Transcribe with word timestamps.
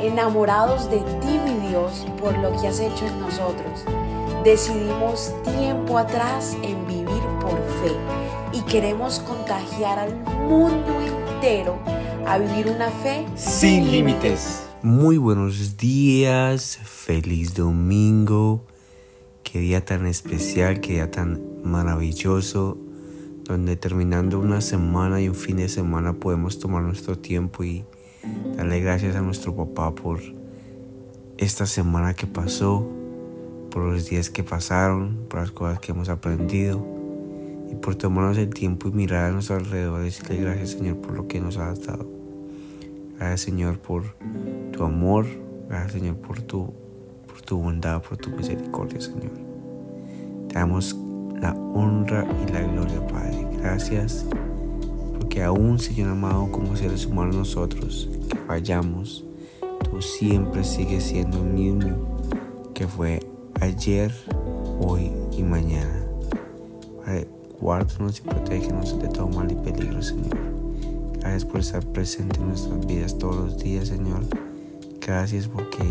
enamorados 0.00 0.90
de 0.90 0.98
ti, 0.98 1.38
mi 1.44 1.68
Dios, 1.68 2.06
por 2.20 2.36
lo 2.38 2.50
que 2.60 2.68
has 2.68 2.80
hecho 2.80 3.06
en 3.06 3.20
nosotros. 3.20 3.84
Decidimos 4.44 5.34
tiempo 5.42 5.98
atrás 5.98 6.56
en 6.62 6.86
vivir 6.86 7.22
por 7.40 7.56
fe 7.82 7.92
y 8.52 8.60
queremos 8.62 9.18
contagiar 9.20 9.98
al 9.98 10.14
mundo 10.48 11.00
entero 11.00 11.78
a 12.26 12.38
vivir 12.38 12.68
una 12.68 12.90
fe 12.90 13.26
sin 13.34 13.90
límites. 13.90 14.62
Muy 14.82 15.16
buenos 15.16 15.76
días, 15.76 16.78
feliz 16.84 17.54
domingo, 17.54 18.64
qué 19.42 19.58
día 19.58 19.84
tan 19.84 20.06
especial, 20.06 20.80
qué 20.80 20.94
día 20.94 21.10
tan 21.10 21.42
maravilloso, 21.64 22.78
donde 23.44 23.76
terminando 23.76 24.38
una 24.38 24.60
semana 24.60 25.20
y 25.20 25.28
un 25.28 25.34
fin 25.34 25.56
de 25.56 25.68
semana 25.68 26.12
podemos 26.12 26.58
tomar 26.58 26.82
nuestro 26.82 27.18
tiempo 27.18 27.64
y 27.64 27.84
darle 28.56 28.80
gracias 28.80 29.16
a 29.16 29.20
nuestro 29.20 29.54
papá 29.54 29.94
por 29.94 30.20
esta 31.38 31.66
semana 31.66 32.14
que 32.14 32.26
pasó, 32.26 32.88
por 33.70 33.84
los 33.84 34.08
días 34.08 34.30
que 34.30 34.42
pasaron, 34.42 35.26
por 35.28 35.40
las 35.40 35.50
cosas 35.50 35.80
que 35.80 35.92
hemos 35.92 36.08
aprendido 36.08 36.84
y 37.70 37.74
por 37.74 37.96
tomarnos 37.96 38.38
el 38.38 38.50
tiempo 38.50 38.88
y 38.88 38.92
mirar 38.92 39.26
a 39.26 39.32
nuestro 39.32 39.56
alrededor 39.56 40.00
y 40.00 40.04
decirle 40.04 40.36
gracias 40.36 40.70
Señor 40.70 40.96
por 40.96 41.12
lo 41.12 41.28
que 41.28 41.40
nos 41.40 41.58
has 41.58 41.84
dado. 41.84 42.08
Gracias 43.18 43.40
Señor 43.42 43.78
por 43.78 44.14
tu 44.72 44.84
amor, 44.84 45.26
gracias 45.68 45.92
Señor 45.92 46.16
por 46.16 46.40
tu, 46.42 46.72
por 47.26 47.42
tu 47.42 47.58
bondad, 47.58 48.02
por 48.02 48.16
tu 48.16 48.30
misericordia 48.30 49.00
Señor. 49.00 49.32
Te 50.48 50.54
damos 50.54 50.96
la 51.40 51.52
honra 51.52 52.26
y 52.46 52.52
la 52.52 52.62
gloria 52.62 53.06
Padre. 53.06 53.46
Gracias 53.58 54.24
porque 55.36 55.44
aún 55.44 55.78
Señor 55.78 56.08
amado 56.08 56.50
como 56.50 56.74
seres 56.76 57.04
humanos 57.04 57.36
nosotros 57.36 58.08
que 58.26 58.38
fallamos, 58.46 59.22
tú 59.84 60.00
siempre 60.00 60.64
sigues 60.64 61.04
siendo 61.04 61.36
el 61.36 61.44
mismo 61.44 62.72
que 62.72 62.88
fue 62.88 63.20
ayer, 63.60 64.14
hoy 64.80 65.12
y 65.36 65.42
mañana. 65.42 66.06
Padre, 67.04 67.28
Guárdanos 67.60 68.18
y 68.18 68.22
protégenos 68.22 68.98
de 68.98 69.08
todo 69.08 69.28
mal 69.28 69.52
y 69.52 69.56
peligro, 69.56 70.00
Señor. 70.00 70.38
Gracias 71.20 71.44
por 71.44 71.60
estar 71.60 71.84
presente 71.84 72.40
en 72.40 72.48
nuestras 72.48 72.86
vidas 72.86 73.18
todos 73.18 73.36
los 73.36 73.58
días, 73.58 73.88
Señor. 73.88 74.22
Gracias 75.06 75.48
porque 75.48 75.84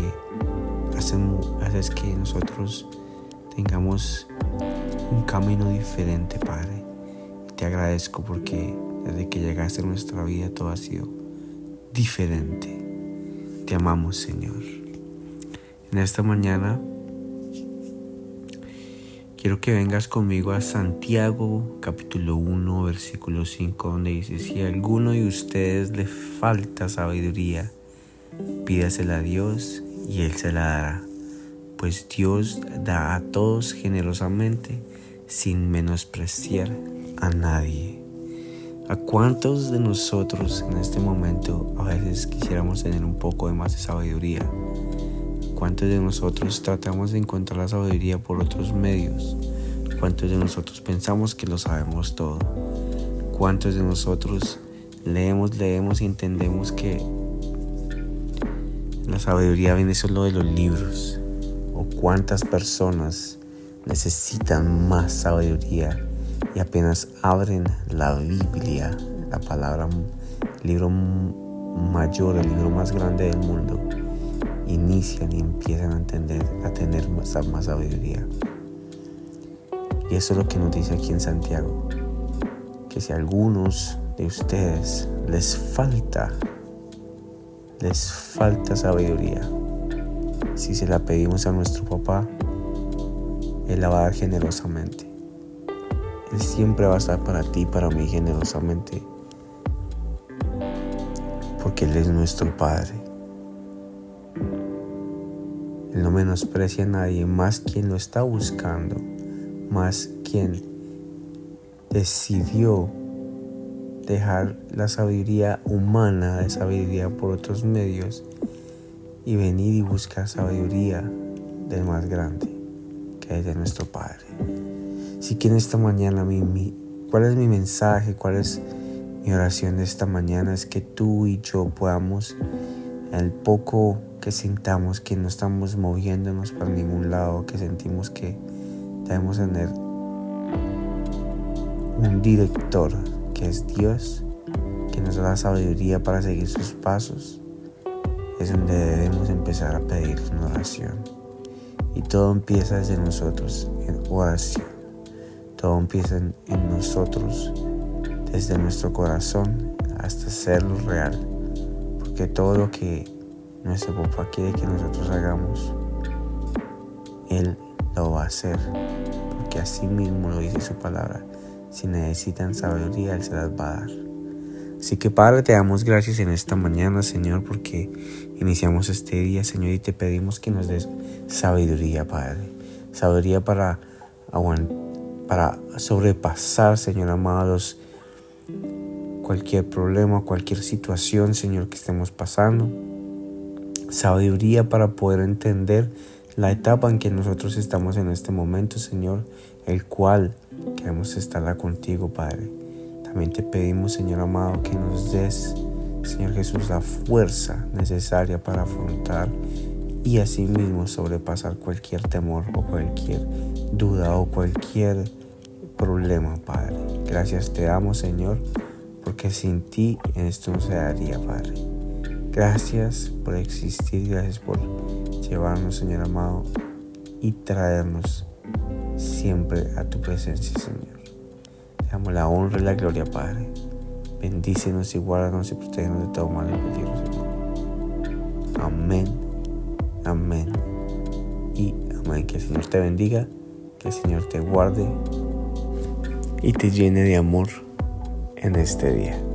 haces 1.62 1.90
que 1.90 2.16
nosotros 2.16 2.84
tengamos 3.54 4.26
un 5.12 5.22
camino 5.22 5.70
diferente, 5.70 6.36
Padre. 6.40 6.82
te 7.54 7.64
agradezco 7.64 8.22
porque 8.22 8.74
desde 9.06 9.28
que 9.28 9.40
llegaste 9.40 9.82
a 9.82 9.86
nuestra 9.86 10.24
vida 10.24 10.50
todo 10.50 10.68
ha 10.68 10.76
sido 10.76 11.08
diferente. 11.92 12.68
Te 13.66 13.74
amamos, 13.74 14.16
Señor. 14.16 14.62
En 15.92 15.98
esta 15.98 16.22
mañana 16.22 16.80
Quiero 19.46 19.60
que 19.60 19.72
vengas 19.72 20.08
conmigo 20.08 20.50
a 20.50 20.60
Santiago 20.60 21.78
capítulo 21.80 22.34
1 22.34 22.82
versículo 22.82 23.44
5 23.44 23.90
donde 23.90 24.10
dice, 24.10 24.40
si 24.40 24.60
a 24.62 24.66
alguno 24.66 25.12
de 25.12 25.24
ustedes 25.24 25.90
le 25.90 26.04
falta 26.04 26.88
sabiduría, 26.88 27.70
pídasela 28.64 29.18
a 29.18 29.22
Dios 29.22 29.84
y 30.08 30.22
Él 30.22 30.32
se 30.32 30.50
la 30.50 30.60
dará, 30.62 31.02
pues 31.76 32.08
Dios 32.08 32.60
da 32.82 33.14
a 33.14 33.20
todos 33.20 33.72
generosamente 33.72 34.82
sin 35.28 35.70
menospreciar 35.70 36.76
a 37.18 37.30
nadie. 37.30 37.95
¿A 38.88 38.94
cuántos 38.94 39.72
de 39.72 39.80
nosotros 39.80 40.64
en 40.70 40.76
este 40.76 41.00
momento 41.00 41.74
a 41.76 41.82
veces 41.82 42.28
quisiéramos 42.28 42.84
tener 42.84 43.04
un 43.04 43.16
poco 43.16 43.48
de 43.48 43.52
más 43.52 43.72
de 43.72 43.78
sabiduría? 43.78 44.48
¿Cuántos 45.56 45.88
de 45.88 45.98
nosotros 45.98 46.62
tratamos 46.62 47.10
de 47.10 47.18
encontrar 47.18 47.58
la 47.58 47.66
sabiduría 47.66 48.18
por 48.18 48.40
otros 48.40 48.72
medios? 48.72 49.36
¿Cuántos 49.98 50.30
de 50.30 50.36
nosotros 50.36 50.80
pensamos 50.80 51.34
que 51.34 51.48
lo 51.48 51.58
sabemos 51.58 52.14
todo? 52.14 52.38
¿Cuántos 53.36 53.74
de 53.74 53.82
nosotros 53.82 54.60
leemos, 55.04 55.56
leemos 55.58 56.00
y 56.00 56.04
entendemos 56.04 56.70
que 56.70 57.04
la 59.08 59.18
sabiduría 59.18 59.74
viene 59.74 59.96
solo 59.96 60.22
de 60.22 60.30
los 60.30 60.44
libros? 60.44 61.18
¿O 61.74 61.86
cuántas 62.00 62.44
personas 62.44 63.40
necesitan 63.84 64.88
más 64.88 65.12
sabiduría 65.12 66.06
y 66.54 66.58
apenas 66.58 67.08
abren 67.22 67.64
la 67.90 68.14
Biblia, 68.14 68.96
la 69.30 69.38
palabra, 69.40 69.88
el 70.62 70.66
libro 70.66 70.88
mayor, 70.88 72.36
el 72.36 72.48
libro 72.48 72.70
más 72.70 72.92
grande 72.92 73.24
del 73.24 73.38
mundo? 73.38 73.80
inician 74.66 75.32
y 75.32 75.40
empiezan 75.40 75.92
a 75.92 75.96
entender, 75.96 76.44
a 76.64 76.70
tener 76.70 77.08
más, 77.08 77.28
sabiduría. 77.64 78.26
Y 80.10 80.14
eso 80.14 80.34
es 80.34 80.38
lo 80.38 80.48
que 80.48 80.58
nos 80.58 80.74
dice 80.74 80.94
aquí 80.94 81.12
en 81.12 81.20
Santiago, 81.20 81.88
que 82.88 83.00
si 83.00 83.12
a 83.12 83.16
algunos 83.16 83.98
de 84.16 84.26
ustedes 84.26 85.08
les 85.28 85.56
falta, 85.56 86.32
les 87.80 88.12
falta 88.12 88.76
sabiduría, 88.76 89.48
si 90.54 90.74
se 90.74 90.86
la 90.86 91.00
pedimos 91.00 91.46
a 91.46 91.52
nuestro 91.52 91.84
papá, 91.84 92.26
Él 93.68 93.80
la 93.80 93.88
va 93.88 94.00
a 94.00 94.02
dar 94.02 94.14
generosamente. 94.14 95.05
Él 96.36 96.42
siempre 96.42 96.84
va 96.84 96.96
a 96.96 96.98
estar 96.98 97.24
para 97.24 97.42
ti, 97.42 97.64
para 97.64 97.88
mí 97.88 98.06
generosamente, 98.06 99.02
porque 101.62 101.86
Él 101.86 101.96
es 101.96 102.08
nuestro 102.08 102.54
Padre. 102.58 102.92
Él 105.94 106.02
no 106.02 106.10
menosprecia 106.10 106.84
a 106.84 106.88
nadie, 106.88 107.24
más 107.24 107.60
quien 107.60 107.88
lo 107.88 107.96
está 107.96 108.20
buscando, 108.20 108.96
más 109.70 110.10
quien 110.30 110.62
decidió 111.88 112.90
dejar 114.06 114.58
la 114.74 114.88
sabiduría 114.88 115.60
humana 115.64 116.42
de 116.42 116.50
sabiduría 116.50 117.08
por 117.08 117.30
otros 117.30 117.64
medios 117.64 118.22
y 119.24 119.36
venir 119.36 119.74
y 119.74 119.80
buscar 119.80 120.28
sabiduría 120.28 121.00
del 121.70 121.84
más 121.84 122.06
grande, 122.10 122.46
que 123.20 123.38
es 123.38 123.46
de 123.46 123.54
nuestro 123.54 123.86
Padre. 123.86 124.85
Así 125.18 125.36
que 125.36 125.48
en 125.48 125.56
esta 125.56 125.78
mañana, 125.78 126.24
mi, 126.24 126.74
¿cuál 127.10 127.24
es 127.24 127.36
mi 127.36 127.48
mensaje? 127.48 128.14
¿Cuál 128.14 128.36
es 128.36 128.60
mi 129.24 129.32
oración 129.32 129.78
de 129.78 129.84
esta 129.84 130.06
mañana? 130.06 130.52
Es 130.52 130.66
que 130.66 130.80
tú 130.80 131.26
y 131.26 131.40
yo 131.40 131.70
podamos, 131.70 132.36
el 133.12 133.32
poco 133.32 133.98
que 134.20 134.30
sintamos 134.30 135.00
que 135.00 135.16
no 135.16 135.28
estamos 135.28 135.76
moviéndonos 135.76 136.52
para 136.52 136.70
ningún 136.70 137.10
lado, 137.10 137.46
que 137.46 137.58
sentimos 137.58 138.10
que 138.10 138.36
debemos 139.04 139.38
tener 139.38 139.68
un 141.98 142.20
director 142.22 142.92
que 143.34 143.48
es 143.48 143.66
Dios, 143.66 144.24
que 144.92 145.00
nos 145.00 145.16
da 145.16 145.22
la 145.22 145.36
sabiduría 145.36 146.02
para 146.02 146.20
seguir 146.22 146.48
sus 146.48 146.72
pasos, 146.72 147.40
es 148.38 148.52
donde 148.52 148.74
debemos 148.74 149.30
empezar 149.30 149.74
a 149.76 149.80
pedir 149.80 150.20
una 150.32 150.46
oración. 150.46 150.96
Y 151.94 152.02
todo 152.02 152.32
empieza 152.32 152.76
desde 152.76 152.98
nosotros, 152.98 153.70
en 153.86 154.02
oración. 154.10 154.75
Todo 155.66 155.80
empieza 155.80 156.18
en, 156.18 156.32
nosotros, 156.70 157.52
desde 158.30 158.56
nuestro 158.56 158.92
corazón 158.92 159.76
hasta 159.98 160.28
hacerlo 160.28 160.76
real. 160.86 161.18
Porque 161.98 162.28
todo 162.28 162.56
lo 162.56 162.70
que 162.70 163.04
nuestro 163.64 164.00
papá 164.00 164.30
quiere 164.30 164.52
que 164.52 164.64
nosotros 164.64 165.10
hagamos, 165.10 165.74
Él 167.30 167.58
lo 167.96 168.12
va 168.12 168.22
a 168.22 168.26
hacer, 168.26 168.56
porque 169.40 169.58
así 169.58 169.88
mismo 169.88 170.28
lo 170.28 170.38
dice 170.38 170.60
su 170.60 170.74
palabra. 170.74 171.26
Si 171.70 171.88
necesitan 171.88 172.54
sabiduría, 172.54 173.16
Él 173.16 173.24
se 173.24 173.34
las 173.34 173.50
va 173.50 173.72
a 173.72 173.80
dar. 173.80 173.90
Así 174.78 174.98
que 174.98 175.10
Padre, 175.10 175.42
te 175.42 175.50
damos 175.50 175.82
gracias 175.82 176.20
en 176.20 176.28
esta 176.28 176.54
mañana, 176.54 177.02
Señor, 177.02 177.42
porque 177.42 177.90
iniciamos 178.36 178.88
este 178.88 179.16
día, 179.16 179.42
Señor, 179.42 179.72
y 179.72 179.80
te 179.80 179.92
pedimos 179.92 180.38
que 180.38 180.52
nos 180.52 180.68
des 180.68 180.88
sabiduría, 181.26 182.06
Padre. 182.06 182.52
Sabiduría 182.92 183.40
para, 183.40 183.80
para 185.28 185.58
sobrepasar, 185.78 186.78
Señor 186.78 187.08
amados, 187.08 187.78
cualquier 189.22 189.68
problema, 189.68 190.22
cualquier 190.22 190.62
situación, 190.62 191.34
Señor, 191.34 191.68
que 191.68 191.76
estemos 191.76 192.10
pasando 192.10 192.68
sabiduría 193.90 194.68
para 194.68 194.88
poder 194.92 195.20
entender 195.20 195.90
la 196.36 196.50
etapa 196.50 196.90
en 196.90 196.98
que 196.98 197.10
nosotros 197.10 197.56
estamos 197.56 197.96
en 197.96 198.10
este 198.10 198.30
momento, 198.30 198.78
Señor, 198.78 199.24
el 199.66 199.84
cual 199.84 200.34
queremos 200.76 201.16
estar 201.16 201.56
contigo, 201.56 202.08
Padre. 202.08 202.50
También 203.04 203.32
te 203.32 203.42
pedimos, 203.42 203.94
Señor 203.94 204.20
amado, 204.20 204.62
que 204.62 204.74
nos 204.74 205.12
des, 205.12 205.54
Señor 206.02 206.34
Jesús, 206.34 206.68
la 206.68 206.80
fuerza 206.80 207.66
necesaria 207.72 208.42
para 208.42 208.62
afrontar 208.62 209.28
y 210.06 210.20
asimismo 210.20 210.86
sobrepasar 210.86 211.56
cualquier 211.56 212.00
temor 212.02 212.44
o 212.54 212.62
cualquier 212.62 213.26
duda 213.72 214.14
o 214.14 214.26
cualquier 214.26 215.10
problema, 215.76 216.36
Padre. 216.36 216.76
Gracias 217.04 217.52
te 217.52 217.62
damos, 217.64 217.98
Señor, 217.98 218.38
porque 219.02 219.30
sin 219.30 219.62
ti 219.62 219.98
esto 220.14 220.52
no 220.52 220.60
se 220.60 220.76
daría, 220.76 221.18
Padre. 221.18 221.54
Gracias 222.30 223.10
por 223.24 223.34
existir, 223.34 224.08
gracias 224.08 224.38
por 224.38 224.60
llevarnos, 225.22 225.74
Señor 225.74 226.04
amado, 226.04 226.44
y 227.20 227.32
traernos 227.32 228.28
siempre 228.96 229.72
a 229.76 229.82
tu 229.86 230.00
presencia, 230.00 230.56
Señor. 230.60 231.00
Te 231.78 231.86
damos 231.90 232.12
la 232.12 232.28
honra 232.28 232.60
y 232.60 232.62
la 232.62 232.74
gloria, 232.74 233.04
Padre. 233.04 233.48
Bendícenos 234.20 234.94
y 234.94 234.98
guárdanos 234.98 235.50
y 235.50 235.56
protégenos 235.56 236.06
de 236.06 236.14
todo 236.14 236.28
mal 236.28 236.46
y 236.48 236.70
peligro, 236.70 236.96
Señor. 236.96 237.26
Amén, 238.60 239.25
amén 240.06 240.52
y 241.54 241.74
amén. 242.04 242.26
Que 242.26 242.36
el 242.36 242.42
Señor 242.42 242.66
te 242.66 242.80
bendiga, 242.80 243.28
que 243.78 243.88
el 243.88 243.94
Señor 243.94 244.28
te 244.28 244.40
guarde 244.40 244.86
y 246.42 246.52
te 246.52 246.70
llene 246.70 247.02
de 247.02 247.16
amor 247.16 247.48
en 248.36 248.56
este 248.56 248.92
día. 248.92 249.25